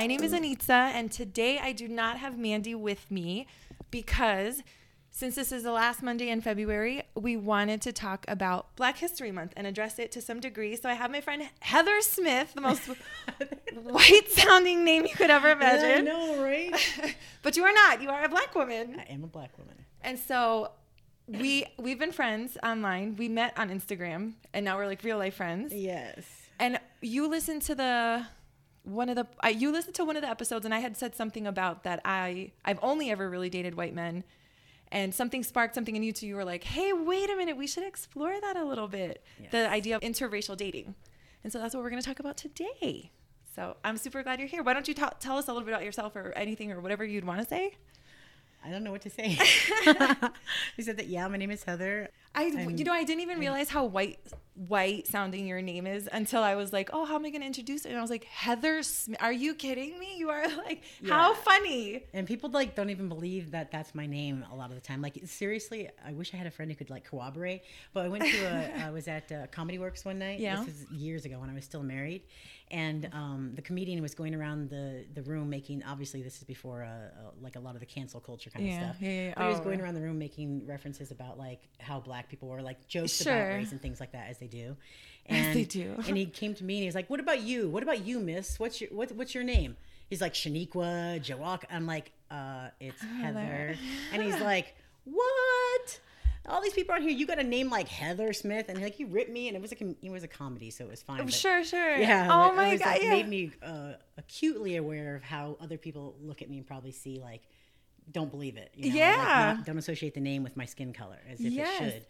My 0.00 0.06
name 0.06 0.22
is 0.22 0.32
Anitza, 0.32 0.70
and 0.70 1.12
today 1.12 1.58
I 1.58 1.72
do 1.72 1.86
not 1.86 2.16
have 2.20 2.38
Mandy 2.38 2.74
with 2.74 3.10
me 3.10 3.46
because 3.90 4.62
since 5.10 5.34
this 5.34 5.52
is 5.52 5.62
the 5.62 5.72
last 5.72 6.02
Monday 6.02 6.30
in 6.30 6.40
February, 6.40 7.02
we 7.14 7.36
wanted 7.36 7.82
to 7.82 7.92
talk 7.92 8.24
about 8.26 8.74
Black 8.76 8.96
History 8.96 9.30
Month 9.30 9.52
and 9.58 9.66
address 9.66 9.98
it 9.98 10.10
to 10.12 10.22
some 10.22 10.40
degree. 10.40 10.74
So 10.74 10.88
I 10.88 10.94
have 10.94 11.10
my 11.10 11.20
friend 11.20 11.42
Heather 11.60 12.00
Smith, 12.00 12.54
the 12.54 12.62
most 12.62 12.88
white 13.74 14.30
sounding 14.30 14.84
name 14.84 15.04
you 15.04 15.14
could 15.14 15.28
ever 15.28 15.50
imagine. 15.50 16.08
I 16.08 16.10
know, 16.10 16.42
right? 16.42 17.14
but 17.42 17.58
you 17.58 17.64
are 17.64 17.72
not. 17.74 18.00
You 18.00 18.08
are 18.08 18.24
a 18.24 18.28
black 18.30 18.54
woman. 18.54 18.96
I 18.98 19.12
am 19.12 19.22
a 19.22 19.26
black 19.26 19.58
woman. 19.58 19.84
And 20.00 20.18
so 20.18 20.70
we 21.26 21.66
we've 21.76 21.98
been 21.98 22.12
friends 22.12 22.56
online. 22.62 23.16
We 23.16 23.28
met 23.28 23.52
on 23.58 23.68
Instagram 23.68 24.32
and 24.54 24.64
now 24.64 24.78
we're 24.78 24.86
like 24.86 25.04
real 25.04 25.18
life 25.18 25.34
friends. 25.34 25.74
Yes. 25.74 26.24
And 26.58 26.80
you 27.02 27.28
listened 27.28 27.60
to 27.62 27.74
the 27.74 28.26
one 28.94 29.08
of 29.08 29.16
the 29.16 29.26
uh, 29.44 29.48
you 29.48 29.70
listened 29.72 29.94
to 29.96 30.04
one 30.04 30.16
of 30.16 30.22
the 30.22 30.28
episodes 30.28 30.64
and 30.64 30.74
I 30.74 30.78
had 30.80 30.96
said 30.96 31.14
something 31.14 31.46
about 31.46 31.84
that 31.84 32.00
I 32.04 32.52
I've 32.64 32.78
only 32.82 33.10
ever 33.10 33.28
really 33.30 33.50
dated 33.50 33.74
white 33.76 33.94
men 33.94 34.24
and 34.92 35.14
something 35.14 35.42
sparked 35.42 35.74
something 35.74 35.94
in 35.96 36.02
you 36.02 36.12
too 36.12 36.26
you 36.26 36.36
were 36.36 36.44
like 36.44 36.64
hey 36.64 36.92
wait 36.92 37.30
a 37.30 37.36
minute 37.36 37.56
we 37.56 37.66
should 37.66 37.84
explore 37.84 38.40
that 38.40 38.56
a 38.56 38.64
little 38.64 38.88
bit 38.88 39.22
Yes. 39.40 39.52
the 39.52 39.70
idea 39.70 39.96
of 39.96 40.02
interracial 40.02 40.56
dating 40.56 40.94
and 41.44 41.52
so 41.52 41.58
that's 41.58 41.74
what 41.74 41.82
we're 41.82 41.90
going 41.90 42.02
to 42.02 42.08
talk 42.08 42.20
about 42.20 42.36
today 42.36 43.10
so 43.54 43.76
i'm 43.84 43.96
super 43.96 44.22
glad 44.22 44.38
you're 44.38 44.48
here 44.48 44.62
why 44.62 44.72
don't 44.74 44.88
you 44.88 44.94
tell 44.94 45.38
us 45.38 45.48
a 45.48 45.52
little 45.52 45.64
bit 45.66 45.72
about 45.72 45.84
yourself 45.84 46.16
or 46.16 46.32
anything 46.36 46.72
or 46.72 46.80
whatever 46.80 47.04
you'd 47.04 47.24
want 47.24 47.40
to 47.40 47.46
say 47.46 47.72
I 48.62 48.68
don't 48.70 48.84
know 48.84 48.90
what 48.90 49.00
to 49.00 49.08
say. 49.10 49.28
you 50.76 50.84
said 50.84 50.98
that. 50.98 51.06
Yeah, 51.06 51.26
my 51.28 51.38
name 51.38 51.50
is 51.50 51.62
Heather. 51.64 52.10
I, 52.34 52.44
I'm- 52.44 52.76
you 52.76 52.84
know, 52.84 52.92
I 52.92 53.04
didn't 53.04 53.22
even 53.22 53.38
realize 53.38 53.68
how 53.68 53.84
white, 53.84 54.18
white 54.54 55.06
sounding 55.06 55.46
your 55.46 55.62
name 55.62 55.86
is 55.86 56.08
until 56.12 56.42
I 56.42 56.54
was 56.54 56.72
like, 56.72 56.90
oh, 56.92 57.04
how 57.04 57.14
am 57.16 57.24
I 57.24 57.30
going 57.30 57.40
to 57.40 57.46
introduce 57.46 57.84
it? 57.84 57.88
And 57.90 57.98
I 57.98 58.02
was 58.02 58.10
like, 58.10 58.24
Heather 58.24 58.82
Smith. 58.82 59.20
Are 59.22 59.32
you 59.32 59.54
kidding 59.54 59.98
me? 59.98 60.16
You 60.16 60.28
are 60.30 60.46
like, 60.64 60.82
how 61.08 61.34
funny. 61.34 62.04
And 62.12 62.26
people 62.26 62.50
like 62.50 62.74
don't 62.76 62.90
even 62.90 63.08
believe 63.08 63.50
that 63.52 63.70
that's 63.72 63.94
my 63.94 64.06
name 64.06 64.44
a 64.52 64.54
lot 64.54 64.68
of 64.70 64.74
the 64.76 64.80
time. 64.82 65.00
Like 65.02 65.18
seriously, 65.24 65.88
I 66.06 66.12
wish 66.12 66.32
I 66.34 66.36
had 66.36 66.46
a 66.46 66.50
friend 66.50 66.70
who 66.70 66.76
could 66.76 66.90
like 66.90 67.04
corroborate. 67.04 67.62
But 67.92 68.04
I 68.04 68.08
went 68.08 68.24
to 68.24 68.44
a, 68.44 68.84
I 68.86 68.90
was 68.90 69.08
at 69.08 69.32
uh, 69.32 69.46
Comedy 69.50 69.78
Works 69.78 70.04
one 70.04 70.18
night. 70.18 70.40
Yeah. 70.40 70.62
This 70.62 70.68
is 70.82 70.90
years 70.90 71.24
ago 71.24 71.38
when 71.38 71.48
I 71.50 71.54
was 71.54 71.64
still 71.64 71.82
married, 71.82 72.22
and 72.70 73.08
um, 73.12 73.52
the 73.54 73.62
comedian 73.62 74.00
was 74.02 74.14
going 74.14 74.34
around 74.34 74.68
the 74.70 75.04
the 75.14 75.22
room 75.22 75.48
making. 75.48 75.82
Obviously, 75.84 76.22
this 76.22 76.36
is 76.38 76.44
before 76.44 76.82
uh, 76.84 76.88
uh, 76.88 77.30
like 77.40 77.56
a 77.56 77.60
lot 77.60 77.74
of 77.74 77.80
the 77.80 77.86
cancel 77.86 78.20
culture 78.20 78.50
kind 78.50 78.66
Yeah, 78.66 78.74
of 78.90 78.96
stuff. 78.96 78.96
yeah, 79.02 79.10
yeah, 79.10 79.32
But 79.36 79.42
he 79.44 79.50
was 79.50 79.60
oh, 79.60 79.64
going 79.64 79.80
around 79.80 79.94
the 79.94 80.02
room 80.02 80.18
making 80.18 80.66
references 80.66 81.10
about 81.10 81.38
like 81.38 81.62
how 81.78 81.98
black 81.98 82.19
people 82.28 82.48
were, 82.48 82.60
like 82.62 82.86
jokes 82.88 83.22
Sure. 83.22 83.32
about 83.32 83.54
race 83.56 83.72
and 83.72 83.80
things 83.80 84.00
like 84.00 84.12
that, 84.12 84.28
as 84.30 84.38
they 84.38 84.46
do. 84.48 84.76
As 85.26 85.36
And, 85.46 85.54
they 85.54 85.64
do. 85.64 85.94
and 86.08 86.16
he 86.16 86.26
came 86.26 86.54
to 86.54 86.64
me 86.64 86.76
and 86.76 86.82
he 86.82 86.86
was 86.86 86.94
like, 86.94 87.08
"What 87.10 87.20
about 87.20 87.42
you? 87.42 87.68
What 87.68 87.82
about 87.82 88.04
you, 88.04 88.18
Miss? 88.20 88.58
What's 88.58 88.80
your 88.80 88.90
what, 88.90 89.12
what's 89.12 89.34
your 89.34 89.44
name?" 89.44 89.76
He's 90.08 90.20
like 90.20 90.34
Shaniqua, 90.34 91.20
Jawak. 91.22 91.62
I'm 91.70 91.86
like, 91.86 92.10
uh, 92.32 92.68
it's 92.80 93.00
Heather. 93.00 93.76
And 94.12 94.22
he's 94.22 94.40
like, 94.40 94.74
what? 95.04 96.00
All 96.48 96.60
these 96.62 96.72
people 96.72 96.94
out 96.94 97.02
here, 97.02 97.10
you 97.10 97.26
got 97.26 97.38
a 97.38 97.44
name 97.44 97.68
like 97.70 97.86
Heather 97.86 98.32
Smith, 98.32 98.68
and 98.70 98.80
like 98.80 98.94
he 98.94 99.04
ripped 99.04 99.30
me, 99.30 99.46
and 99.48 99.56
it 99.56 99.60
was 99.62 99.70
a 99.72 99.76
com- 99.76 99.96
it 100.02 100.10
was 100.10 100.24
a 100.24 100.28
comedy, 100.28 100.70
so 100.70 100.84
it 100.84 100.90
was 100.90 101.02
fine. 101.02 101.24
but- 101.24 101.32
Sure, 101.34 101.62
sure. 101.62 101.96
yeah. 101.96 102.28
Oh 102.30 102.52
my 102.54 102.76
God. 102.76 102.86
like, 102.86 103.02
yeah. 103.02 103.10
made 103.10 103.28
me 103.28 103.52
uh, 103.62 103.92
acutely 104.16 104.76
aware 104.76 105.14
of 105.16 105.22
how 105.22 105.56
other 105.60 105.76
people 105.76 106.16
look 106.20 106.40
at 106.42 106.48
me 106.50 106.56
and 106.58 106.66
probably 106.66 106.92
see 106.92 107.20
like, 107.20 107.42
don't 108.10 108.30
believe 108.30 108.56
it. 108.56 108.70
You 108.74 108.84
know? 108.84 108.88
like, 108.90 108.96
Yeah. 108.98 109.54
not- 109.56 109.66
don't 109.66 109.78
associate 109.78 110.14
the 110.14 110.20
name 110.20 110.42
with 110.42 110.56
my 110.56 110.64
skin 110.64 110.92
color 110.92 111.18
as 111.28 111.40
if 111.40 111.52
Yes. 111.52 111.80
it 111.80 111.92
should. 111.92 112.06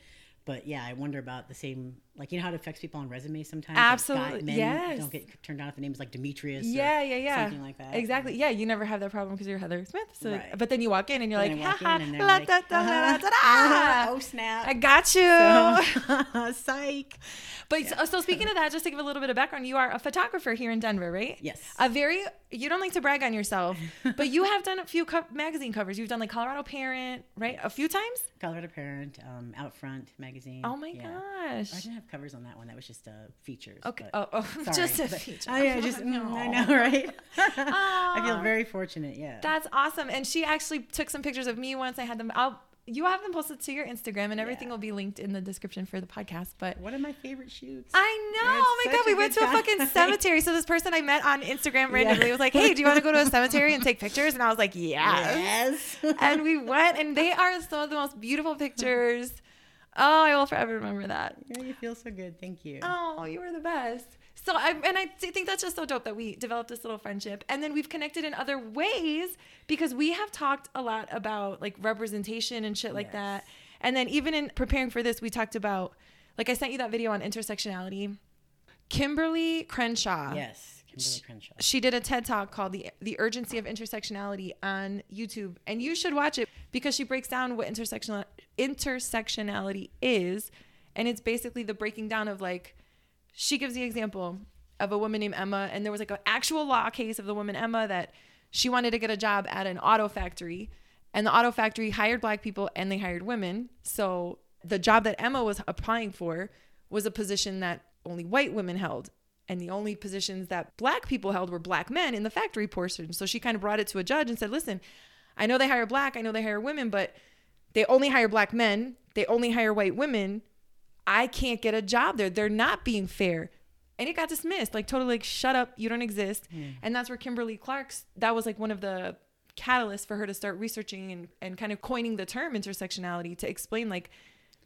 But 0.47 0.67
yeah, 0.67 0.85
I 0.85 0.95
wonder 0.95 1.19
about 1.19 1.49
the 1.49 1.55
same, 1.55 1.97
like 2.21 2.31
you 2.31 2.39
know 2.39 2.45
how 2.45 2.53
it 2.53 2.55
affects 2.55 2.81
people 2.81 3.01
on 3.01 3.09
resumes 3.09 3.49
sometimes. 3.49 3.77
Like, 3.77 3.85
Absolutely, 3.93 4.39
guy- 4.41 4.45
men 4.47 4.57
yes. 4.59 4.99
Don't 5.01 5.11
get 5.11 5.43
turned 5.43 5.59
down 5.59 5.69
if 5.69 5.75
the 5.75 5.81
name 5.81 5.91
is 5.93 5.99
like 5.99 6.13
Demetrius. 6.13 6.65
or 6.65 6.69
yeah, 6.69 7.03
yeah, 7.03 7.17
yeah. 7.17 7.45
Something 7.47 7.63
like 7.63 7.79
that. 7.79 7.95
Exactly. 7.97 8.37
Yeah, 8.37 8.51
you 8.51 8.67
never 8.67 8.85
have 8.85 9.01
that 9.01 9.11
problem 9.11 9.35
because 9.35 9.49
you're 9.49 9.59
Heather 9.59 9.85
Smith. 9.85 10.07
So, 10.13 10.31
Right. 10.31 10.57
but 10.57 10.69
then 10.71 10.81
you 10.81 10.91
walk 10.91 11.11
in 11.11 11.23
and 11.23 11.33
you're 11.33 11.41
And 11.41 11.59
like, 11.59 11.69
ha 11.69 11.77
ha, 11.81 11.97
in 11.97 12.03
and 12.03 12.15
they're 12.15 12.21
la 12.21 12.35
like, 12.35 12.47
da 12.47 12.61
da 12.69 12.83
da 12.83 13.17
da 13.19 13.27
"Uh-huh. 13.27 14.07
oh 14.11 14.19
snap! 14.21 14.67
I 14.69 14.75
got 14.75 15.15
you. 15.15 16.53
Psych. 16.53 17.19
But 17.69 17.87
so, 17.87 18.05
so 18.05 18.21
speaking 18.21 18.49
of 18.49 18.55
that, 18.55 18.73
just 18.73 18.85
to 18.85 18.91
give 18.91 18.99
a 18.99 19.03
little 19.03 19.21
bit 19.21 19.31
of 19.31 19.37
background, 19.37 19.67
you 19.67 19.77
are 19.77 19.91
a 19.93 19.99
photographer 19.99 20.55
here 20.55 20.71
in 20.73 20.81
Denver, 20.81 21.11
right? 21.13 21.39
Yes. 21.41 21.61
A 21.79 21.89
very 21.89 22.23
you 22.51 22.69
don't 22.69 22.81
like 22.81 22.93
to 22.95 23.01
brag 23.01 23.23
on 23.23 23.33
yourself, 23.33 23.79
but 24.17 24.29
you 24.29 24.43
have 24.43 24.65
done 24.65 24.81
a 24.81 24.85
few 24.85 25.05
co- 25.05 25.25
magazine 25.33 25.73
covers. 25.73 25.97
You've 25.99 26.09
done 26.09 26.19
like 26.19 26.31
Colorado 26.31 26.65
Parent, 26.65 27.25
right? 27.37 27.59
A 27.63 27.71
few 27.71 27.87
times. 27.89 28.25
Colorado 28.41 28.67
Parent, 28.69 29.19
um, 29.25 29.53
Out 29.57 29.75
Front 29.77 30.09
magazine. 30.19 30.63
Oh 30.65 30.77
my 30.77 30.89
Yeah. 30.89 31.11
gosh. 31.63 31.87
I 32.11 32.17
didn't 32.17 32.21
have 32.21 32.21
covers 32.21 32.35
on 32.35 32.43
that 32.45 32.57
one. 32.57 32.67
That 32.67 32.77
was 32.77 32.87
just 32.87 33.09
uh, 33.09 33.13
features. 33.43 33.81
Okay. 33.87 34.07
but- 34.13 34.31
Oh, 34.33 34.41
oh 34.41 34.63
sorry, 34.65 34.77
just 34.89 34.99
a 35.01 35.09
but- 35.09 35.21
feature. 35.21 35.51
I, 35.51 35.75
I 35.77 35.81
just, 35.81 35.99
mm, 35.99 36.33
I 36.33 36.47
know, 36.49 36.75
right? 36.77 37.11
I 37.39 38.23
feel 38.25 38.41
very 38.43 38.65
fortunate. 38.65 39.17
Yeah. 39.17 39.39
That's 39.43 39.67
awesome. 39.73 40.11
And 40.11 40.27
she 40.27 40.45
actually 40.45 40.81
took 40.81 41.11
some 41.11 41.23
pictures 41.23 41.47
of 41.47 41.59
me 41.59 41.75
once. 41.75 41.99
I 41.99 42.05
had 42.05 42.19
them. 42.19 42.33
I'll 42.35 42.61
you 42.87 43.05
have 43.05 43.23
them 43.23 43.33
posted 43.33 43.61
to 43.61 43.73
your 43.73 43.87
Instagram, 43.87 44.33
and 44.33 44.41
everything 44.41 44.67
Yeah. 44.67 44.73
will 44.73 44.79
be 44.79 44.91
linked 44.91 45.21
in 45.21 45.33
the 45.33 45.41
description 45.41 45.87
for 45.87 46.01
the 46.01 46.09
podcast. 46.09 46.55
But 46.59 46.79
one 46.81 46.93
of 46.93 47.01
my 47.01 47.13
favorite 47.13 47.51
shoots. 47.51 47.93
I 47.95 48.31
know. 48.33 48.41
Oh 48.65 48.83
my 48.85 48.93
god, 48.93 49.03
we 49.07 49.15
went 49.15 49.33
to 49.35 49.45
a 49.45 49.47
fucking 49.47 49.87
cemetery. 49.87 50.41
So 50.41 50.53
this 50.53 50.65
person 50.65 50.93
I 50.93 51.01
met 51.01 51.25
on 51.25 51.43
Instagram 51.43 51.93
randomly 51.93 52.27
Yeah. 52.27 52.33
was 52.33 52.41
like, 52.41 52.53
"Hey, 52.53 52.75
do 52.75 52.81
you 52.81 52.87
want 52.87 52.97
to 52.97 53.03
go 53.05 53.13
to 53.13 53.21
a 53.21 53.27
cemetery 53.27 53.75
and 53.75 53.83
take 53.85 54.01
pictures?" 54.01 54.35
And 54.35 54.43
I 54.43 54.49
was 54.49 54.59
like, 54.59 54.73
"Yes." 54.75 55.97
yes. 56.03 56.15
and 56.21 56.43
we 56.43 56.57
went, 56.59 56.99
and 56.99 57.17
they 57.17 57.31
are 57.31 57.61
some 57.63 57.81
of 57.83 57.91
the 57.91 57.97
most 57.97 58.21
beautiful 58.21 58.57
pictures. 58.57 59.31
Oh, 60.01 60.25
I 60.25 60.35
will 60.35 60.47
forever 60.47 60.75
remember 60.75 61.07
that. 61.07 61.37
yeah, 61.47 61.63
you 61.63 61.75
feel 61.75 61.95
so 61.95 62.11
good. 62.11 62.41
Thank 62.41 62.65
you. 62.65 62.81
Oh, 62.83 63.25
you 63.25 63.39
were 63.41 63.53
the 63.53 63.61
best. 63.61 64.07
So 64.35 64.55
I 64.57 64.71
and 64.85 64.97
I 64.97 65.07
think 65.07 65.47
that's 65.47 65.63
just 65.63 65.77
so 65.77 65.85
dope 65.85 66.05
that 66.05 66.17
we 66.17 66.35
developed 66.37 66.71
this 66.71 66.83
little 66.83 66.97
friendship, 66.99 67.45
and 67.51 67.63
then 67.63 67.75
we've 67.75 67.89
connected 67.91 68.25
in 68.25 68.33
other 68.33 68.59
ways 68.59 69.37
because 69.67 69.93
we 69.95 70.13
have 70.13 70.33
talked 70.33 70.69
a 70.75 70.81
lot 70.81 71.09
about 71.13 71.61
like 71.61 71.77
representation 71.83 72.65
and 72.65 72.77
shit 72.79 72.95
like 72.95 73.09
Yes. 73.09 73.13
that. 73.13 73.45
And 73.83 73.95
then 73.95 74.09
even 74.09 74.33
in 74.35 74.51
preparing 74.55 74.89
for 74.91 75.03
this, 75.03 75.21
we 75.21 75.29
talked 75.29 75.55
about 75.57 75.93
like 76.39 76.49
I 76.49 76.55
sent 76.55 76.73
you 76.73 76.79
that 76.79 76.91
video 76.91 77.11
on 77.13 77.21
intersectionality. 77.21 78.17
Kimberlé 78.89 79.69
Crenshaw. 79.69 80.35
yes. 80.35 80.80
Kimberlé 80.91 81.25
Crenshaw. 81.25 81.55
She 81.61 81.81
did 81.81 81.95
a 81.95 82.01
TED 82.01 82.25
talk 82.25 82.51
called 82.51 82.73
the 82.73 82.91
the 83.01 83.19
urgency 83.19 83.59
of 83.59 83.65
intersectionality 83.65 84.53
on 84.63 85.03
YouTube, 85.13 85.57
and 85.67 85.81
you 85.83 85.95
should 85.95 86.15
watch 86.15 86.39
it 86.39 86.49
because 86.73 86.95
she 86.95 87.05
breaks 87.05 87.29
down 87.29 87.57
what 87.57 87.69
intersectional 87.69 88.25
intersectionality 88.59 89.91
is, 90.03 90.51
and 90.97 91.09
it's 91.09 91.21
basically 91.21 91.63
the 91.63 91.75
breaking 91.75 92.09
down 92.09 92.29
of 92.29 92.41
like 92.41 92.77
she 93.33 93.59
gives 93.59 93.75
the 93.75 93.83
example 93.83 94.39
of 94.79 94.93
a 94.93 94.99
woman 94.99 95.21
named 95.21 95.35
Emma, 95.37 95.69
and 95.73 95.85
there 95.85 95.93
was 95.93 96.01
like 96.01 96.11
an 96.11 96.19
actual 96.27 96.67
law 96.67 96.91
case 96.91 97.19
of 97.19 97.27
the 97.27 97.35
woman 97.35 97.55
Emma 97.55 97.87
that 97.87 98.13
she 98.51 98.69
wanted 98.69 98.91
to 98.91 98.99
get 98.99 99.11
a 99.11 99.17
job 99.17 99.47
at 99.49 99.67
an 99.67 99.79
auto 99.79 100.09
factory, 100.09 100.71
and 101.15 101.27
the 101.27 101.35
auto 101.35 101.51
factory 101.51 101.91
hired 101.91 102.21
black 102.21 102.43
people 102.43 102.71
and 102.75 102.91
they 102.91 102.99
hired 102.99 103.23
women. 103.23 103.69
So 103.83 104.39
the 104.65 104.79
job 104.79 105.05
that 105.05 105.21
Emma 105.21 105.45
was 105.45 105.63
applying 105.69 106.13
for 106.13 106.51
was 106.89 107.07
a 107.07 107.11
position 107.11 107.61
that 107.61 107.83
only 108.05 108.25
white 108.25 108.53
women 108.53 108.77
held. 108.77 109.11
And 109.51 109.61
the 109.61 109.71
only 109.71 109.97
positions 109.97 110.47
that 110.47 110.77
black 110.77 111.09
people 111.09 111.33
held 111.33 111.51
were 111.51 111.59
black 111.59 111.91
men 111.91 112.15
in 112.15 112.23
the 112.23 112.31
factory 112.31 112.69
portion. 112.69 113.13
So 113.13 113.27
she 113.27 113.41
kind 113.41 113.57
of 113.57 113.61
brought 113.61 113.81
it 113.81 113.89
to 113.89 113.99
a 113.99 114.05
judge 114.05 114.31
and 114.31 114.39
said, 114.39 114.53
listen, 114.53 114.81
I 115.37 115.47
know 115.47 115.59
they 115.59 115.67
hire 115.67 115.87
black, 115.87 116.17
I 116.17 116.21
know 116.21 116.31
they 116.31 116.45
hire 116.45 116.61
women, 116.61 116.89
but 116.89 117.17
they 117.73 117.85
only 117.87 118.11
hire 118.11 118.29
black 118.29 118.53
men, 118.53 118.95
they 119.15 119.27
only 119.27 119.51
hire 119.51 119.75
white 119.75 119.97
women. 119.97 120.43
I 121.05 121.27
can't 121.27 121.61
get 121.61 121.75
a 121.75 121.83
job 121.83 122.17
there. 122.17 122.31
They're 122.31 122.49
not 122.49 122.85
being 122.85 123.09
fair. 123.09 123.51
And 123.99 124.09
it 124.09 124.15
got 124.15 124.29
dismissed, 124.29 124.73
like 124.73 124.87
totally 124.87 125.15
like, 125.15 125.25
shut 125.25 125.57
up, 125.57 125.73
you 125.77 125.89
don't 125.89 126.01
exist. 126.01 126.47
Hmm. 126.53 126.63
And 126.81 126.95
that's 126.95 127.09
where 127.11 127.19
Kimberly 127.19 127.57
Clark's, 127.57 128.05
that 128.19 128.37
was 128.37 128.47
like 128.47 128.57
one 128.57 128.71
of 128.71 128.81
the 128.81 129.17
catalysts 129.57 130.07
for 130.07 130.17
her 130.17 130.29
to 130.29 130.35
start 130.35 130.61
researching 130.61 131.11
and, 131.11 131.29
and 131.43 131.59
kind 131.59 131.73
of 131.73 131.81
coining 131.83 132.15
the 132.15 132.25
term 132.25 132.55
intersectionality 132.55 133.37
to 133.39 133.51
explain 133.51 133.89
like 133.89 134.11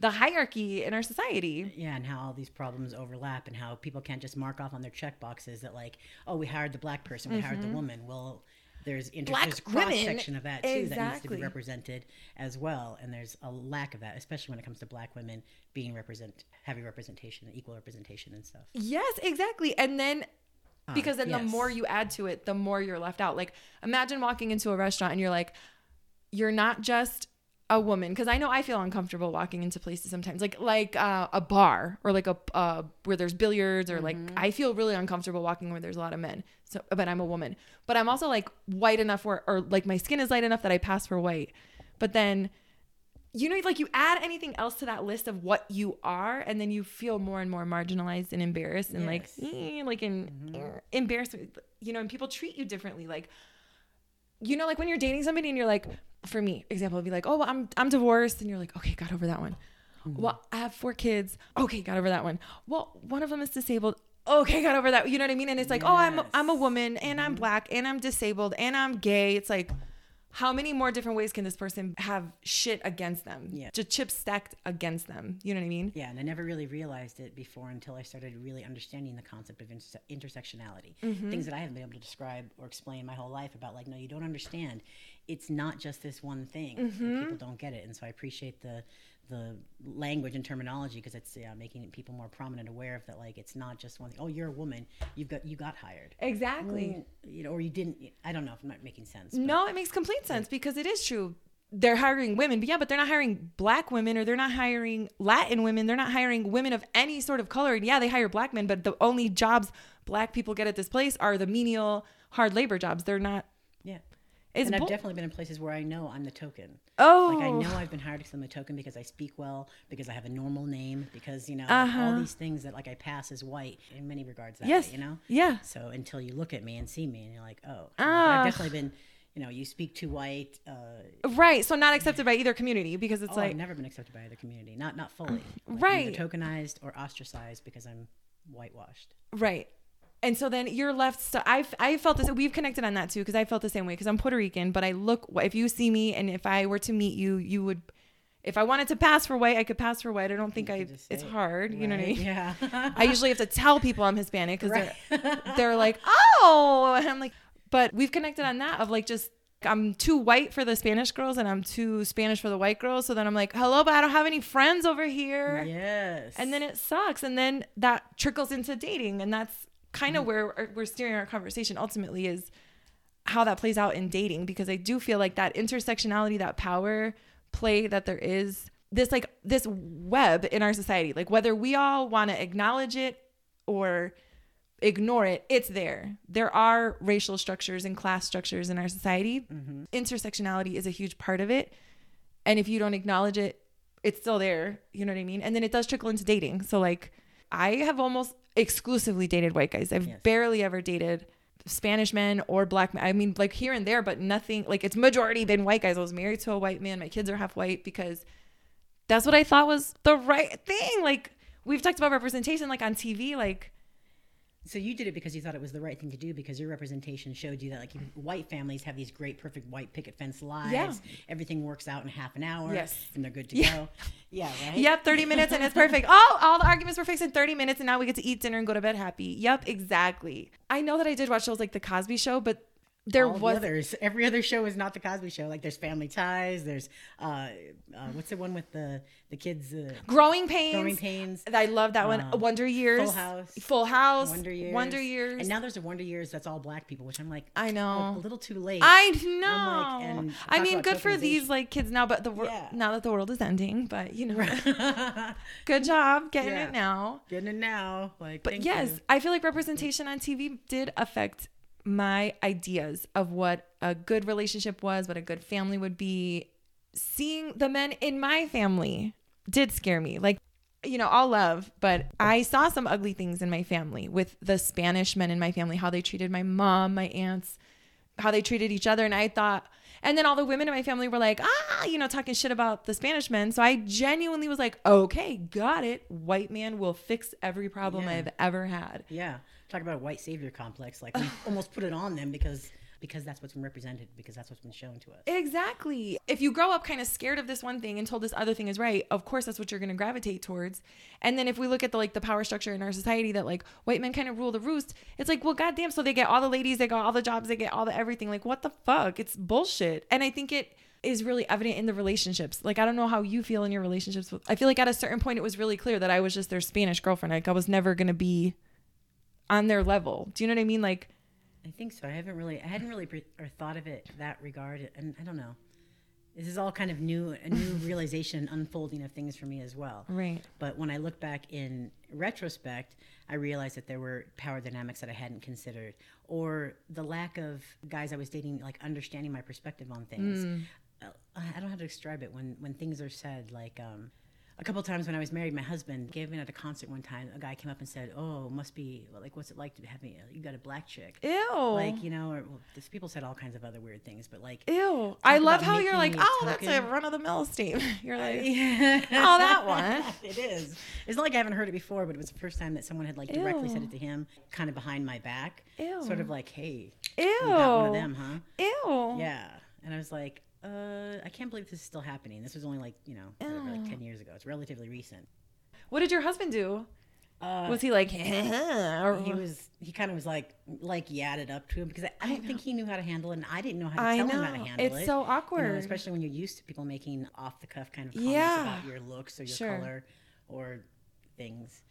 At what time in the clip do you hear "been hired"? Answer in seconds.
117.91-118.19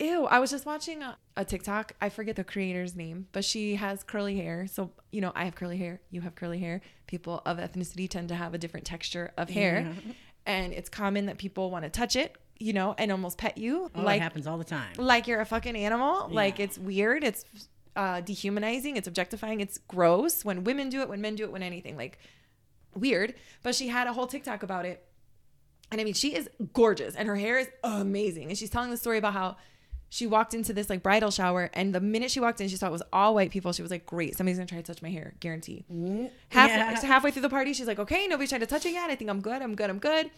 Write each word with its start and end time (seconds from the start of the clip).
Ew, 0.00 0.26
I 0.26 0.40
was 0.40 0.50
just 0.50 0.66
watching 0.66 1.02
a, 1.02 1.16
a 1.36 1.44
TikTok. 1.44 1.92
I 2.02 2.08
forget 2.08 2.36
the 2.36 2.44
creator's 2.44 2.94
name, 2.96 3.28
but 3.32 3.44
she 3.44 3.76
has 3.76 4.02
curly 4.02 4.36
hair. 4.36 4.66
So, 4.66 4.90
you 5.12 5.20
know, 5.22 5.32
I 5.34 5.44
have 5.44 5.54
curly 5.54 5.78
hair, 5.78 6.00
you 6.10 6.20
have 6.22 6.34
curly 6.34 6.58
hair. 6.58 6.82
People 7.06 7.42
of 7.46 7.58
ethnicity 7.58 8.08
tend 8.08 8.28
to 8.30 8.34
have 8.34 8.54
a 8.54 8.58
different 8.58 8.86
texture 8.86 9.32
of 9.36 9.48
hair. 9.48 9.92
And 10.44 10.72
it's 10.72 10.88
common 10.88 11.26
that 11.26 11.38
people 11.38 11.70
want 11.70 11.84
to 11.84 11.90
touch 11.90 12.14
it, 12.16 12.36
you 12.58 12.72
know, 12.72 12.94
and 12.98 13.10
almost 13.10 13.36
pet 13.38 13.58
you 13.58 13.90
Oh, 13.94 14.02
like 14.02 14.18
it 14.20 14.22
happens 14.22 14.46
all 14.46 14.58
the 14.58 14.64
time. 14.64 14.92
like 14.96 15.26
you're 15.26 15.40
a 15.40 15.44
fucking 15.46 15.76
animal. 15.76 16.28
Like 16.30 16.60
it's 16.60 16.78
weird. 16.78 17.24
It's 17.24 17.44
uh, 17.96 18.20
dehumanizing. 18.20 18.96
It's 18.96 19.08
objectifying. 19.08 19.60
It's 19.60 19.78
gross 19.88 20.44
when 20.44 20.64
women 20.64 20.88
do 20.88 21.00
it, 21.00 21.08
when 21.08 21.20
men 21.20 21.34
do 21.34 21.44
it, 21.44 21.52
when 21.52 21.62
anything. 21.62 21.96
Like 21.96 22.18
weird. 22.94 23.34
But 23.62 23.74
she 23.74 23.88
had 23.88 24.06
a 24.06 24.12
whole 24.12 24.26
TikTok 24.26 24.62
about 24.62 24.84
it. 24.84 25.02
And 25.90 26.00
I 26.00 26.04
mean, 26.04 26.14
she 26.14 26.34
is 26.34 26.48
gorgeous 26.72 27.14
and 27.14 27.28
her 27.28 27.36
hair 27.36 27.58
is 27.58 27.68
amazing. 27.84 28.48
And 28.48 28.58
she's 28.58 28.70
telling 28.70 28.90
the 28.90 28.96
story 28.96 29.18
about 29.18 29.32
how 29.34 29.56
she 30.08 30.26
walked 30.26 30.54
into 30.54 30.72
this 30.72 30.88
like 30.88 31.02
bridal 31.02 31.30
shower 31.30 31.68
and 31.74 31.94
the 31.94 32.00
minute 32.00 32.30
she 32.30 32.40
walked 32.40 32.60
in, 32.60 32.68
she 32.68 32.76
saw 32.76 32.86
it 32.86 32.92
was 32.92 33.02
all 33.12 33.34
white 33.34 33.50
people. 33.50 33.72
She 33.72 33.82
was 33.82 33.90
like, 33.90 34.06
great, 34.06 34.36
somebody's 34.36 34.58
gonna 34.58 34.66
try 34.66 34.78
to 34.78 34.84
touch 34.84 35.02
my 35.02 35.10
hair, 35.10 35.34
guarantee. 35.40 35.84
Mm, 35.92 36.30
Half, 36.50 36.70
Yeah. 36.70 37.00
Halfway 37.06 37.30
through 37.32 37.42
the 37.42 37.50
party, 37.50 37.72
she's 37.72 37.86
like, 37.86 37.98
okay, 37.98 38.26
nobody's 38.26 38.50
tried 38.50 38.60
to 38.60 38.66
touch 38.66 38.86
it 38.86 38.92
yet. 38.92 39.10
I 39.10 39.14
think 39.16 39.30
I'm 39.30 39.40
good. 39.40 39.60
I'm 39.62 39.74
good. 39.74 39.90
I'm 39.90 39.98
good 39.98 40.30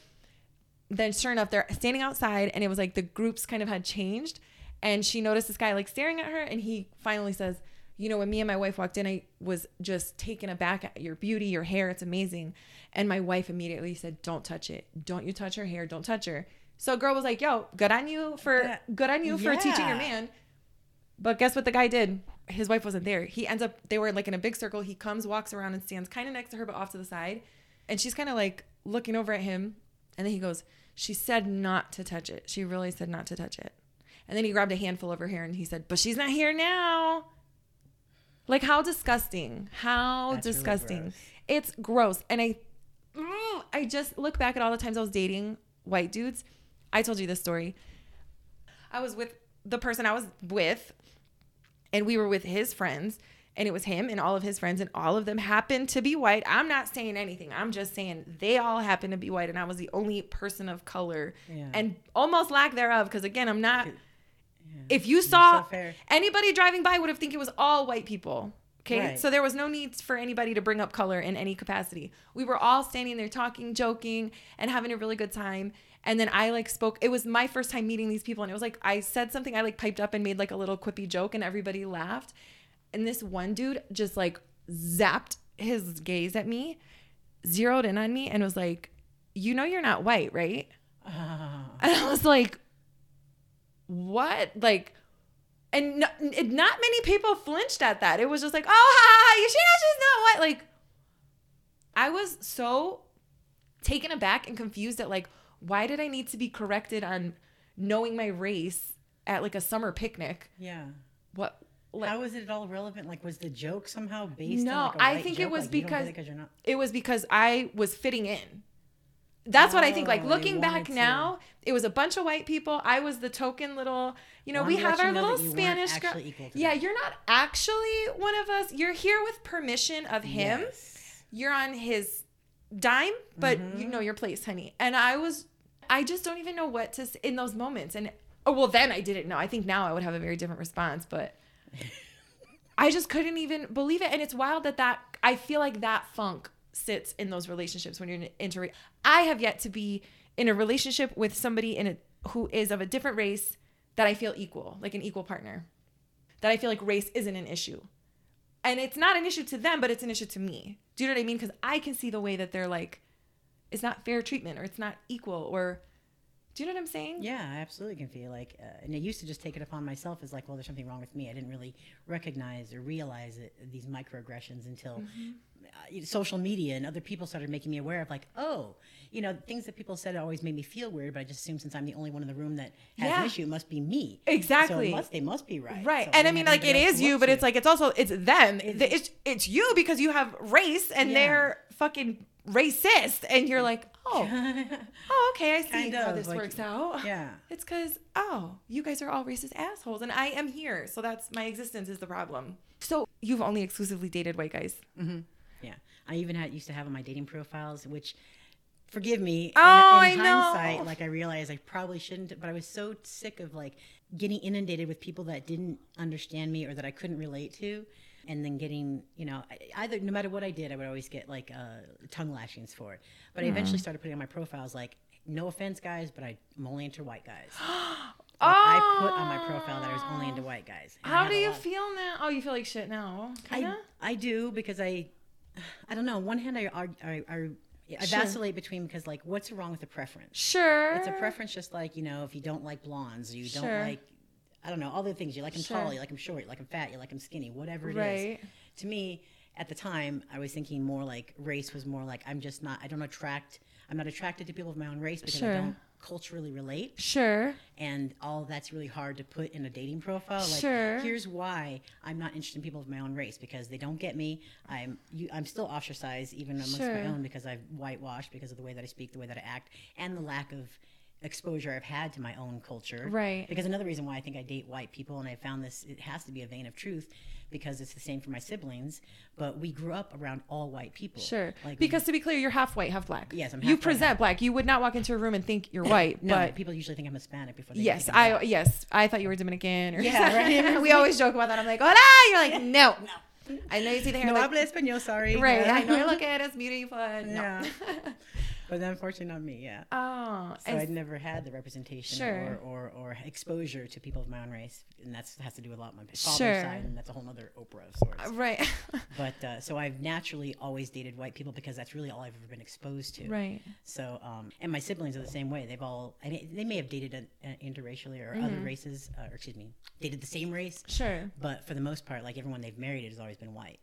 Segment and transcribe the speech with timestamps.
[0.90, 3.84] then sure enough, they're standing outside, and it was like the groups kind of had
[3.84, 4.40] changed,
[4.82, 7.60] and she noticed this guy like staring at her, and he finally says,
[7.98, 11.00] "You know, when me and my wife walked in, I was just taken aback at
[11.00, 12.54] your beauty, your hair, it's amazing."
[12.94, 14.86] And my wife immediately said, "Don't touch it.
[15.04, 15.86] Don't you touch her hair.
[15.86, 16.46] Don't touch her."
[16.78, 19.86] So girl was like, "Yo, good on you for That- good on you for teaching
[19.86, 20.28] your man."
[21.18, 22.20] But guess what the guy did?
[22.46, 23.24] His wife wasn't there.
[23.26, 24.80] He ends up they were like in a big circle.
[24.80, 27.04] He comes, walks around and stands kind of next to her but off to the
[27.04, 27.42] side.
[27.88, 29.76] And she's kind of like looking over at him.
[30.16, 30.62] And then he goes,
[30.94, 32.44] "She said not to touch it.
[32.48, 33.72] She really said not to touch it."
[34.28, 36.30] And then he grabbed a handful of her hair and he said, "But she's not
[36.30, 37.24] here now."
[38.46, 39.68] Like how disgusting.
[39.80, 41.00] How That's really disgusting.
[41.02, 41.14] gross.
[41.48, 42.24] it's gross.
[42.30, 42.56] And I
[43.16, 46.44] mm, I just look back at all the times I was dating white dudes.
[46.92, 47.74] I told you this story.
[48.92, 50.92] I was with the person I was with,
[51.92, 53.18] and we were with his friends,
[53.56, 56.00] and it was him and all of his friends, and all of them happened to
[56.00, 56.42] be white.
[56.46, 57.52] I'm not saying anything.
[57.52, 60.68] I'm just saying they all happened to be white, and I was the only person
[60.68, 61.68] of color, Yeah.
[61.74, 63.06] and almost lack thereof.
[63.08, 63.86] Because again, I'm not.
[63.86, 63.92] Yeah.
[64.90, 68.52] If you saw so anybody driving by, would have think it was all white people.
[68.88, 69.18] Okay, Right.
[69.18, 72.10] so there was no need for anybody to bring up color in any capacity.
[72.34, 75.72] We were all standing there talking, joking, and having a really good time.
[76.04, 76.96] And then I like spoke.
[77.02, 79.56] It was my first time meeting these people, and it was like I said something.
[79.56, 82.32] I like piped up and made like a little quippy joke, and everybody laughed.
[82.94, 84.40] And this one dude just like
[84.70, 86.78] zapped his gaze at me,
[87.46, 88.90] zeroed in on me, and was like,
[89.34, 90.68] "You know you're not white, right?"
[91.04, 91.70] Ah.
[91.80, 92.58] And I was like,
[93.86, 94.50] what?
[94.60, 94.92] Like,
[95.72, 98.20] and no, it- not many people flinched at that.
[98.20, 100.48] It was just like, oh, ha, ha, you see how she's not white.
[100.50, 100.64] Like,
[101.96, 103.00] I was so
[103.82, 105.28] taken aback and confused at like,
[105.60, 107.34] why did I need to be corrected on
[107.76, 108.92] knowing my race
[109.26, 110.50] at like a summer picnic?
[110.58, 110.84] yeah.
[111.34, 111.60] What?
[111.92, 113.08] Like, How was it at all relevant?
[113.08, 116.26] Like, was the joke somehow based No, on like I think it was Like, because-
[116.26, 116.50] you're not.
[116.64, 118.62] it was because I was fitting in.
[119.50, 120.06] That's what I think.
[120.06, 122.80] Like Oh, looking back to- now, it was a bunch of white people.
[122.84, 124.14] I was the token little,
[124.44, 126.50] you know, we have our little that you weren't Spanish girl.
[126.54, 128.72] Yeah, you're not actually one of us.
[128.72, 130.60] You're here with permission of him.
[130.60, 131.22] Yes.
[131.30, 132.22] You're on his
[132.78, 133.80] dime, but Mm-hmm.
[133.80, 134.74] you know your place, honey.
[134.78, 135.46] And I was,
[135.90, 137.94] I just don't even know what to say in those moments.
[137.94, 138.10] And
[138.46, 139.38] oh well, then I didn't know.
[139.38, 141.34] I think now I would have a very different response, but
[142.78, 144.12] I just couldn't even believe it.
[144.12, 148.08] And it's wild that that I feel like that funk sits in those relationships when
[148.08, 148.70] you're in inter.
[149.04, 150.02] I have yet to be
[150.36, 151.96] in a relationship with somebody in a
[152.30, 153.56] who is of a different race
[153.96, 155.66] that I feel equal, like an equal partner.
[156.40, 157.80] That I feel like race isn't an issue.
[158.64, 160.78] And it's not an issue to them, but it's an issue to me.
[160.96, 161.36] Do you know what I mean?
[161.36, 163.00] Because I can see the way that they're like,
[163.70, 165.80] it's not fair treatment or it's not equal or
[166.58, 167.18] do you know what I'm saying?
[167.22, 169.84] Yeah, I absolutely can feel like, uh, and I used to just take it upon
[169.84, 171.30] myself as like, well, there's something wrong with me.
[171.30, 171.74] I didn't really
[172.06, 176.00] recognize or realize it, these microaggressions until Mm-hmm.
[176.00, 178.74] uh, social media and other people started making me aware of like, oh,
[179.10, 181.58] you know, things that people said always made me feel weird, but I just assume
[181.58, 183.20] since I'm the only one in the room that has Yeah.
[183.20, 184.20] an issue, it must be me.
[184.26, 184.86] Exactly.
[184.90, 185.84] So it must, they must be right.
[185.84, 186.06] Right.
[186.06, 188.60] So and I mean, like, it is you, but it's like, it's also, it's them.
[188.60, 191.14] It's- It's, it's, you because you have race and Yeah.
[191.18, 193.24] they're fucking racist.
[193.28, 194.28] And you're like, oh,
[195.10, 197.04] oh, okay, I see Kind how of, this like, works out.
[197.04, 197.30] yeah.
[197.50, 200.86] It's because, oh, you guys are all racist assholes and I am here.
[200.86, 202.56] So that's my existence is the problem.
[202.80, 204.76] So you've only exclusively dated white guys.
[205.00, 205.20] Mm-hmm.
[205.62, 205.74] Yeah.
[206.08, 208.14] I even had used to have on my dating profiles, which
[208.90, 209.52] forgive me.
[209.56, 210.84] Oh, in, I know.
[210.84, 213.76] like I realized I probably shouldn't, but I was so sick of like
[214.16, 217.84] getting inundated with people that didn't understand me or that I couldn't relate to.
[218.28, 219.42] And then getting, you know,
[219.76, 221.80] either no matter what I did, I would always get like uh,
[222.10, 223.00] tongue lashings for it.
[223.34, 223.52] But I Hmm.
[223.54, 227.02] eventually started putting on my profiles like, no offense, guys, but I- I'm only into
[227.02, 227.50] white guys.
[228.40, 230.96] Like, I put on my profile that I was only into white guys.
[231.02, 232.14] How do you feel now?
[232.20, 233.34] Oh, you feel like shit now.
[233.50, 233.76] Kinda?
[234.00, 235.08] I, I do because I,
[235.88, 236.18] I don't know.
[236.18, 237.48] On one hand, I I, I, I,
[237.98, 238.20] I Sure.
[238.20, 240.38] vacillate between because like, what's wrong with a preference?
[240.38, 240.92] sure.
[240.94, 244.00] It's a preference, just like you know, if you don't like blondes, you don't like,
[244.64, 245.76] I don't know, all the things you like them Sure.
[245.78, 247.96] tall, you like them short, you like them fat, you like them skinny, whatever it
[247.96, 247.96] is.
[247.96, 248.40] Right.
[248.78, 249.22] To me,
[249.56, 252.78] at the time, I was thinking more like race was more like I'm just not.
[252.82, 253.60] I don't attract.
[253.90, 255.50] I'm not attracted to people of my own race because Sure.
[255.50, 257.52] I don't culturally relate Sure.
[257.76, 260.46] and all that's really hard to put in a dating profile.
[260.48, 261.00] Like, Sure.
[261.00, 264.14] here's why I'm not interested in people of my own race because they don't get
[264.14, 264.40] me.
[264.68, 266.94] I'm you, I'm still ostracized even amongst Sure.
[266.94, 269.38] my own because I've whitewashed because of the way that I speak, the way that
[269.38, 270.68] I act, and the lack of
[271.22, 273.06] exposure I've had to my own culture.
[273.10, 273.46] Right.
[273.48, 276.00] Because another reason why I think I date white people, and I found this, it
[276.00, 277.12] has to be a vein of truth
[277.50, 279.00] because it's the same for my siblings.
[279.36, 281.20] But we grew up around all white people.
[281.22, 281.54] Sure.
[281.64, 283.32] Like because to be clear, you're half white, half black.
[283.34, 284.40] Yes, I'm You white, present black.
[284.42, 286.94] You would not walk into a room and think you're white, no, but people usually
[286.94, 288.42] think I'm Hispanic before they yes, I black.
[288.46, 290.82] yes, I thought you were Dominican or Yeah, right.
[290.82, 291.58] we always joke about that.
[291.58, 291.94] I'm like, hola.
[292.30, 292.96] You're like, no.
[293.02, 293.58] no.
[293.70, 294.26] I know you see the hair.
[294.26, 295.36] No like, habla español, sorry.
[295.36, 295.64] right.
[295.64, 295.74] Yeah.
[295.74, 296.98] I know you look at us beautiful.
[296.98, 297.22] No.
[297.24, 297.64] Yeah.
[298.68, 299.60] But unfortunately, not me.
[299.64, 299.84] Yeah.
[299.92, 302.58] oh, So I'd never had the representation Sure.
[302.62, 305.70] or, or, or exposure to people of my own race, and that's has to do
[305.70, 306.60] with a lot of my father's Sure.
[306.62, 308.30] side, and that's a whole other Oprah of sorts.
[308.32, 308.60] right,
[309.16, 312.46] But uh, so I've naturally always dated white people because that's really all I've ever
[312.48, 313.28] been exposed to.
[313.28, 313.60] right.
[313.84, 315.64] So, um, and my siblings are the same way.
[315.66, 318.44] They've all, I mean, they may have dated an, an interracially or Mm-hmm.
[318.44, 319.68] other races, uh, or excuse me,
[320.00, 321.30] dated the same race, Sure.
[321.40, 323.80] but for the most part, like everyone they've married, it has always been white.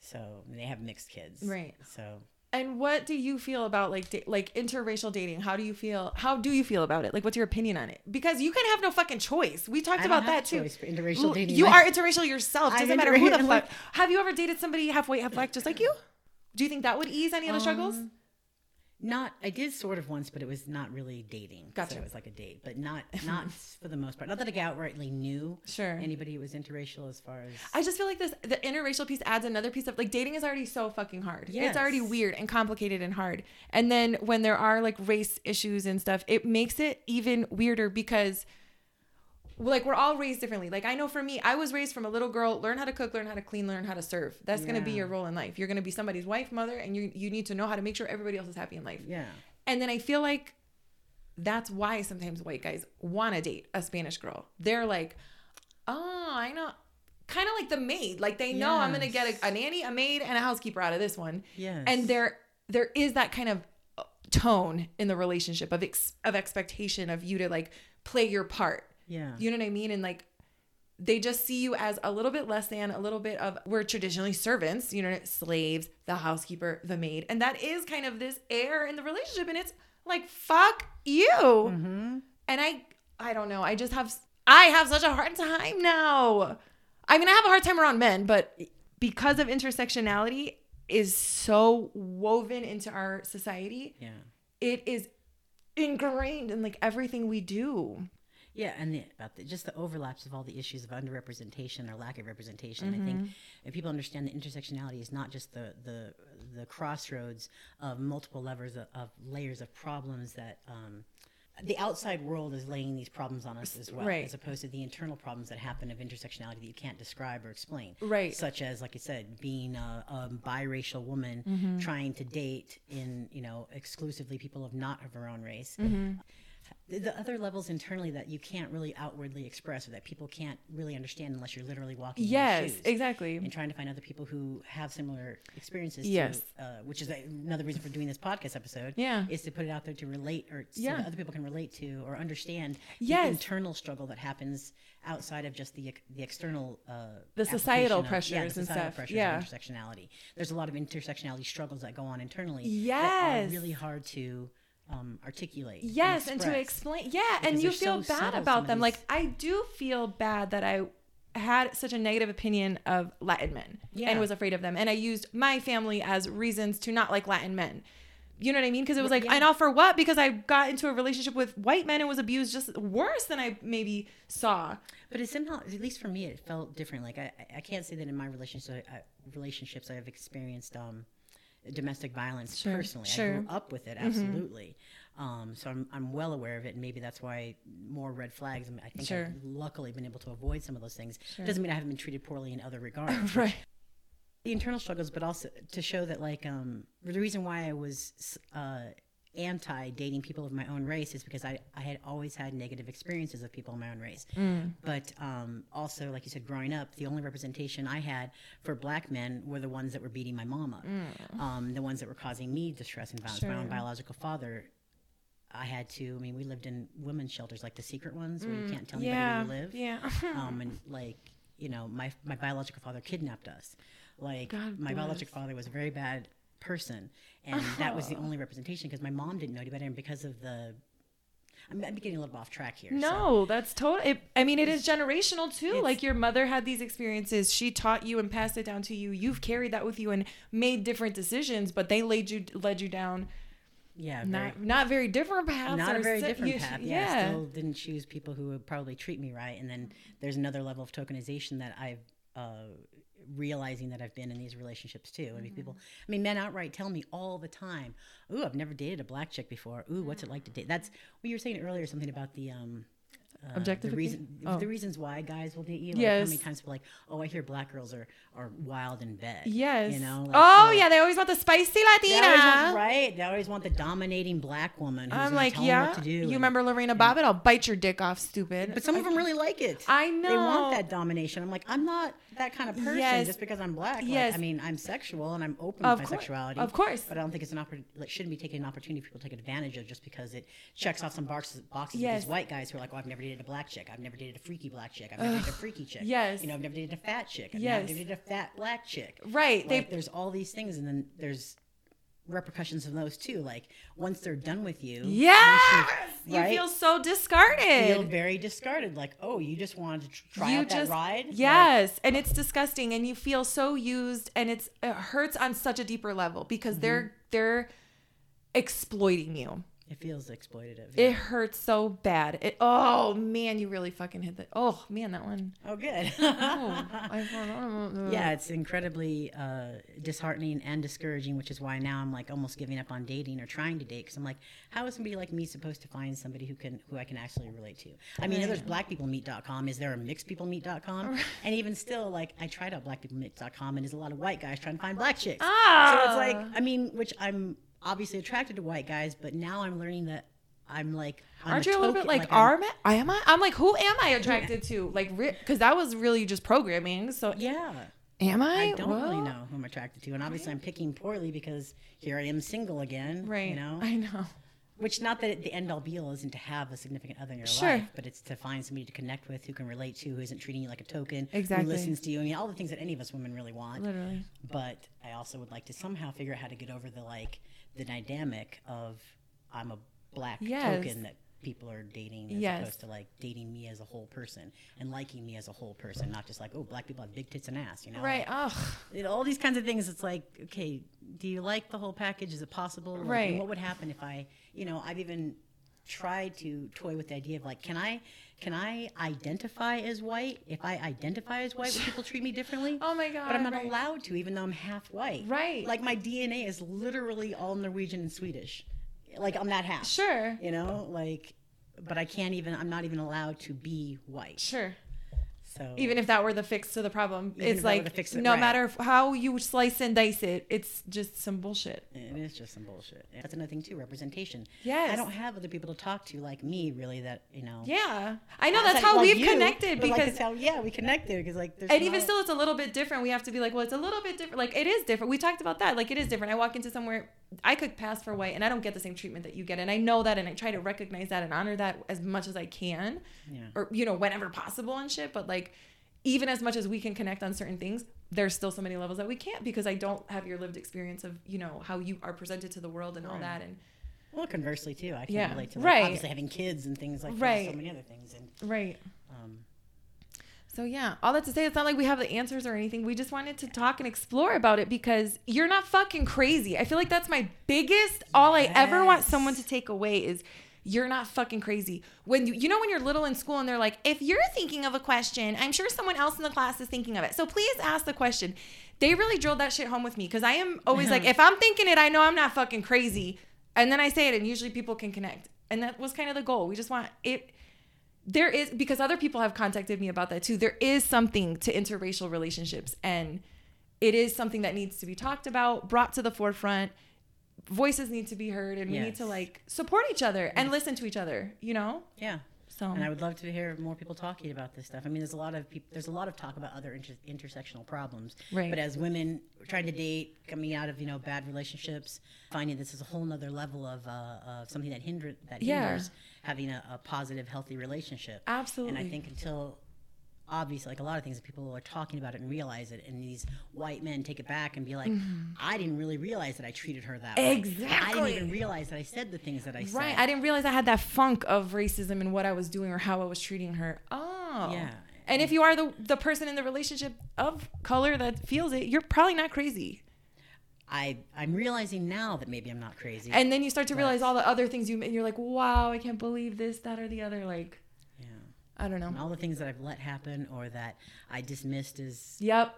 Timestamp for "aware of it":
186.32-186.72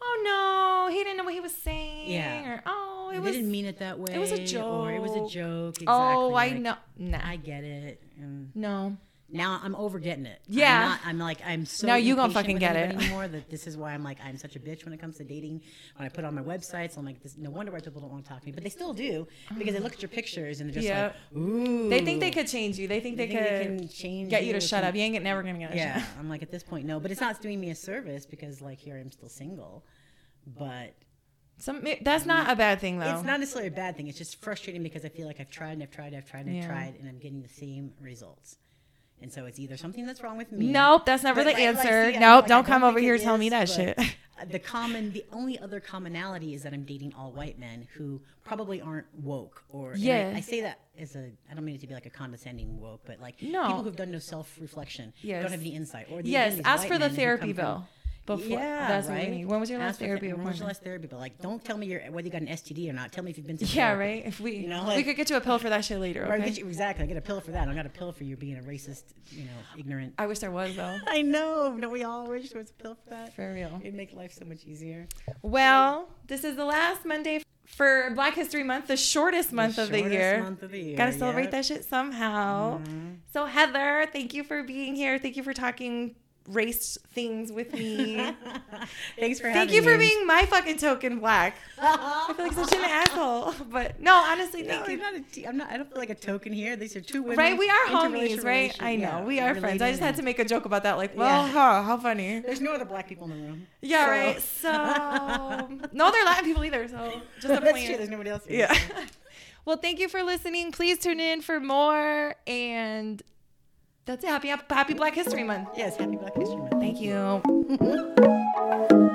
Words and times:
Oh 0.00 0.86
no, 0.88 0.94
he 0.94 1.02
didn't 1.04 1.18
know 1.18 1.24
what 1.24 1.34
he 1.34 1.40
was 1.40 1.54
saying. 1.54 2.10
Yeah. 2.10 2.54
Or 2.54 2.62
oh, 2.66 3.10
it 3.10 3.14
they 3.14 3.20
was. 3.20 3.32
didn't 3.32 3.50
mean 3.50 3.66
it 3.66 3.78
that 3.80 3.98
way. 3.98 4.14
it 4.14 4.18
was 4.18 4.32
a 4.32 4.62
Or 4.62 4.92
it 4.92 5.00
was 5.00 5.12
a 5.12 5.20
joke. 5.20 5.30
joke. 5.30 5.68
Exactly. 5.82 5.86
oh, 5.88 6.28
I 6.34 6.48
like, 6.48 6.56
know. 6.56 6.76
Nah. 6.96 7.20
I 7.22 7.36
get 7.36 7.64
it. 7.64 8.02
And 8.18 8.50
no. 8.54 8.96
Now 9.28 9.60
I'm 9.62 9.74
over 9.74 9.98
getting 9.98 10.24
it. 10.26 10.40
Yeah. 10.46 10.74
I'm, 10.76 10.88
not, 10.88 11.00
I'm 11.04 11.18
like 11.18 11.38
I'm 11.44 11.66
so. 11.66 11.86
Now 11.86 11.96
you 11.96 12.14
gonna 12.14 12.32
fucking 12.32 12.58
get 12.58 12.76
it. 12.76 12.92
anymore. 12.96 13.26
That 13.26 13.50
this 13.50 13.66
is 13.66 13.76
why 13.76 13.92
I'm 13.92 14.04
like 14.04 14.18
I'm 14.24 14.36
such 14.36 14.54
a 14.56 14.60
bitch 14.60 14.84
when 14.84 14.94
it 14.94 15.00
comes 15.00 15.16
to 15.16 15.24
dating. 15.24 15.62
When 15.96 16.06
I 16.06 16.08
put 16.08 16.24
on 16.24 16.34
my 16.34 16.42
websites, 16.42 16.96
I'm 16.96 17.04
like, 17.04 17.22
this, 17.22 17.36
no 17.36 17.50
wonder 17.50 17.72
why 17.72 17.80
people 17.80 18.00
don't 18.00 18.10
want 18.12 18.24
to 18.24 18.30
talk 18.30 18.40
to 18.40 18.46
me, 18.46 18.52
but 18.52 18.62
they 18.62 18.70
still 18.70 18.92
do 18.92 19.26
because 19.58 19.74
they 19.74 19.80
look 19.80 19.94
at 19.94 20.02
your 20.02 20.08
pictures 20.08 20.60
and 20.60 20.68
they're 20.70 20.74
just 20.74 20.86
Yeah. 20.86 21.12
like, 21.34 21.36
ooh. 21.36 21.88
They 21.88 22.04
think 22.04 22.20
they 22.20 22.30
could 22.30 22.46
change 22.46 22.78
you. 22.78 22.86
They 22.86 23.00
think 23.00 23.16
they, 23.16 23.26
think 23.26 23.40
they 23.40 23.64
could 23.66 23.78
can 23.80 23.88
change 23.88 24.30
get 24.30 24.44
you 24.44 24.52
to 24.52 24.60
shut 24.60 24.84
up. 24.84 24.94
You 24.94 25.00
ain't 25.02 25.20
never 25.22 25.42
gonna 25.42 25.58
get 25.58 25.72
a 25.72 25.76
Yeah. 25.76 26.04
I'm 26.20 26.28
like 26.28 26.42
at 26.42 26.50
this 26.52 26.62
point, 26.62 26.86
no, 26.86 27.00
but 27.00 27.10
it's 27.10 27.20
not 27.20 27.40
doing 27.42 27.60
me 27.60 27.70
a 27.70 27.74
service 27.74 28.26
because 28.26 28.60
like 28.60 28.78
here 28.78 28.96
I'm 28.96 29.10
still 29.10 29.28
single, 29.28 29.84
but 30.46 30.94
Some 31.58 31.84
that's 32.02 32.26
not 32.26 32.50
a 32.50 32.54
bad 32.56 32.80
thing 32.80 32.98
though. 33.00 33.12
it's 33.12 33.24
not 33.24 33.40
necessarily 33.40 33.68
a 33.68 33.72
bad 33.72 33.96
thing. 33.96 34.06
It's 34.08 34.18
just 34.18 34.40
frustrating 34.42 34.82
because 34.82 35.04
I 35.04 35.08
feel 35.08 35.26
like 35.26 35.40
I've 35.40 35.50
tried 35.50 35.72
and 35.72 35.82
I've 35.82 35.90
tried, 35.90 36.08
and 36.08 36.16
I've 36.18 36.30
tried 36.30 36.46
and 36.46 36.50
I've 36.50 36.62
Yeah. 36.62 36.68
tried, 36.68 36.94
and 37.00 37.08
I'm 37.08 37.18
getting 37.18 37.42
the 37.42 37.48
same 37.48 37.92
results. 38.00 38.58
And 39.22 39.32
so 39.32 39.46
it's 39.46 39.58
either 39.58 39.76
something 39.76 40.04
that's 40.06 40.22
wrong 40.22 40.36
with 40.36 40.52
me. 40.52 40.66
Nope, 40.66 41.06
that's 41.06 41.22
never 41.22 41.40
the 41.42 41.46
like- 41.50 41.54
like, 41.56 41.64
answer. 41.64 42.12
see, 42.12 42.18
nope, 42.18 42.42
like, 42.42 42.44
I 42.44 42.48
don't 42.48 42.66
come 42.66 42.84
over 42.84 42.98
here 42.98 43.16
tell 43.18 43.38
me 43.38 43.48
that 43.50 43.68
shit. 43.68 43.98
The 44.50 44.58
common, 44.58 45.12
the 45.12 45.24
only 45.32 45.58
other 45.58 45.80
commonality 45.80 46.52
is 46.52 46.62
that 46.64 46.74
I'm 46.74 46.82
dating 46.84 47.14
all 47.16 47.32
white 47.32 47.58
men 47.58 47.88
who 47.94 48.20
probably 48.44 48.82
aren't 48.82 49.06
woke, 49.22 49.64
or 49.70 49.92
and 49.92 50.02
I- 50.02 50.04
Yeah. 50.04 50.32
I, 50.36 50.40
say 50.40 50.60
that 50.60 50.80
as 50.98 51.16
a, 51.16 51.30
I 51.50 51.54
don't 51.54 51.64
mean 51.64 51.76
it 51.76 51.80
to 51.80 51.86
be 51.86 51.94
like 51.94 52.04
a 52.04 52.10
condescending 52.10 52.78
woke, 52.78 53.00
but 53.06 53.18
like 53.18 53.40
No. 53.40 53.66
people 53.66 53.82
who've 53.84 53.96
done 53.96 54.10
no 54.10 54.18
self-reflection, 54.18 55.14
Yes. 55.22 55.42
don't 55.42 55.52
have 55.52 55.62
the 55.62 55.70
insight, 55.70 56.08
or 56.10 56.20
the, 56.20 56.28
yes, 56.28 56.60
ask 56.66 56.86
for 56.86 56.98
the 56.98 57.08
therapy 57.08 57.54
come 57.54 57.54
from- 57.54 57.64
bill. 57.64 57.88
Before 58.26 58.58
yeah, 58.58 58.88
that's 58.88 59.08
right. 59.08 59.20
what 59.20 59.28
we 59.30 59.36
need. 59.36 59.44
When 59.46 59.60
was 59.60 59.70
your 59.70 59.78
last 59.78 59.90
Ask 59.90 59.98
therapy 60.00 60.26
th- 60.26 60.34
When 60.34 60.44
was 60.46 60.58
your 60.58 60.66
appointment? 60.66 60.68
last 60.68 60.82
therapy? 60.82 61.06
But 61.06 61.20
like, 61.20 61.40
don't 61.40 61.64
tell 61.64 61.78
me 61.78 61.86
you're, 61.86 62.00
whether 62.10 62.26
you 62.26 62.32
got 62.32 62.42
an 62.42 62.48
STD 62.48 62.90
or 62.90 62.92
not. 62.92 63.12
Tell 63.12 63.22
me 63.22 63.30
if 63.30 63.36
you've 63.38 63.46
been 63.46 63.56
to 63.58 63.64
Yeah, 63.66 63.94
therapy. 63.94 63.98
right. 64.14 64.26
If 64.26 64.40
we 64.40 64.56
You 64.56 64.68
know, 64.68 64.92
we 64.96 65.02
could 65.04 65.16
get 65.16 65.30
you 65.30 65.36
a 65.36 65.40
pill 65.40 65.58
for 65.60 65.68
that 65.70 65.84
shit 65.84 66.00
later. 66.00 66.24
Or 66.26 66.32
I 66.32 66.36
Okay. 66.36 66.46
get 66.46 66.58
you, 66.58 66.66
exactly. 66.66 67.04
I 67.04 67.06
get 67.06 67.16
a 67.16 67.20
pill 67.20 67.40
for 67.40 67.52
that. 67.52 67.68
I 67.68 67.74
got 67.74 67.86
a 67.86 67.88
pill 67.88 68.10
for 68.12 68.24
you 68.24 68.36
being 68.36 68.58
a 68.58 68.62
racist, 68.62 69.04
you 69.30 69.44
know, 69.44 69.50
ignorant. 69.78 70.14
I 70.18 70.26
wish 70.26 70.40
there 70.40 70.50
was 70.50 70.74
though. 70.74 70.98
I 71.06 71.22
know. 71.22 71.76
Don't 71.80 71.92
we 71.92 72.02
all 72.04 72.26
wish 72.28 72.50
there 72.50 72.60
was 72.60 72.70
a 72.70 72.82
pill 72.82 72.96
for 73.04 73.10
that? 73.10 73.34
For 73.34 73.52
real. 73.54 73.80
It'd 73.82 73.94
make 73.94 74.12
life 74.12 74.32
so 74.32 74.44
much 74.44 74.64
easier. 74.64 75.06
Well, 75.42 76.08
this 76.26 76.42
is 76.42 76.56
the 76.56 76.64
last 76.64 77.04
Monday 77.04 77.42
for 77.66 78.10
Black 78.14 78.34
History 78.34 78.62
Month, 78.62 78.86
the 78.88 78.96
shortest 78.96 79.52
month 79.52 79.78
of 79.78 79.90
the 79.90 79.98
shortest 79.98 80.14
year. 80.18 80.42
month 80.42 80.62
of 80.62 80.70
the 80.70 80.80
year, 80.80 80.96
Gotta 80.96 81.12
celebrate 81.12 81.44
yep. 81.44 81.50
that 81.52 81.64
shit 81.64 81.84
somehow. 81.84 82.78
Mhm. 82.80 83.16
So 83.32 83.46
Heather, 83.46 84.06
thank 84.12 84.34
you 84.34 84.44
for 84.44 84.62
being 84.62 84.94
here. 84.96 85.18
Thank 85.18 85.36
you 85.36 85.42
for 85.42 85.52
talking 85.52 86.14
race 86.48 86.96
things 87.12 87.50
with 87.50 87.72
me. 87.72 88.16
Thanks 89.18 89.40
for 89.40 89.48
having 89.48 89.68
thank 89.68 89.72
you 89.72 89.82
for 89.82 89.96
me. 89.98 90.08
being 90.08 90.26
my 90.26 90.44
fucking 90.46 90.76
token 90.78 91.18
black. 91.18 91.56
I 91.78 92.32
feel 92.36 92.46
like 92.46 92.54
such 92.54 92.72
an 92.72 92.84
asshole. 92.84 93.54
But 93.70 94.00
no, 94.00 94.14
honestly, 94.14 94.62
No, 94.62 94.68
thank 94.68 94.84
I'm 94.84 94.90
you. 94.90 94.96
not 94.98 95.14
a 95.14 95.46
I'm 95.48 95.56
not. 95.56 95.70
I 95.70 95.76
don't 95.76 95.88
feel 95.88 95.98
like 95.98 96.10
a 96.10 96.14
token 96.14 96.52
here. 96.52 96.76
These 96.76 96.94
are 96.96 97.00
two 97.00 97.22
women. 97.22 97.38
Right, 97.38 97.58
we 97.58 97.68
are 97.68 97.86
homies, 97.86 98.44
right? 98.44 98.76
I 98.80 98.96
know, 98.96 99.02
yeah, 99.06 99.24
we 99.24 99.40
are 99.40 99.54
friends. 99.54 99.82
I 99.82 99.90
just 99.90 100.02
had 100.02 100.16
to 100.16 100.22
make 100.22 100.38
a 100.38 100.44
joke 100.44 100.64
about 100.66 100.82
that. 100.84 100.96
Like, 100.96 101.16
well, 101.16 101.46
Yeah. 101.46 101.52
huh, 101.52 101.82
how 101.82 101.96
funny. 101.96 102.40
There's 102.40 102.60
no 102.60 102.72
other 102.74 102.84
black 102.84 103.08
people 103.08 103.30
in 103.30 103.30
the 103.30 103.46
room. 103.48 103.66
Yeah, 103.82 104.04
So- 104.04 104.10
right. 104.10 104.40
So 105.78 105.78
no, 105.92 106.10
they're 106.10 106.24
Latin 106.24 106.44
people 106.44 106.64
either. 106.64 106.86
So 106.88 107.20
just 107.40 107.54
a 107.54 107.60
point. 107.60 107.86
true. 107.86 107.96
There's 107.96 108.08
nobody 108.10 108.30
else. 108.30 108.44
Here, 108.46 108.60
Yeah. 108.60 108.72
so. 108.74 108.94
well, 109.64 109.76
thank 109.76 109.98
you 109.98 110.08
for 110.08 110.22
listening. 110.22 110.70
Please 110.72 110.98
tune 110.98 111.18
in 111.20 111.40
for 111.42 111.58
more. 111.60 112.34
And 112.46 113.22
that's 114.06 114.24
it. 114.24 114.28
Happy 114.28 114.48
Happy 114.48 114.94
Black 114.94 115.14
History 115.14 115.44
Month. 115.44 115.68
Yes. 115.76 115.96
Happy 115.96 116.16
Black 116.16 116.34
History 116.36 116.56
Month. 116.56 116.80
Thank 116.80 117.00
you. 117.00 117.42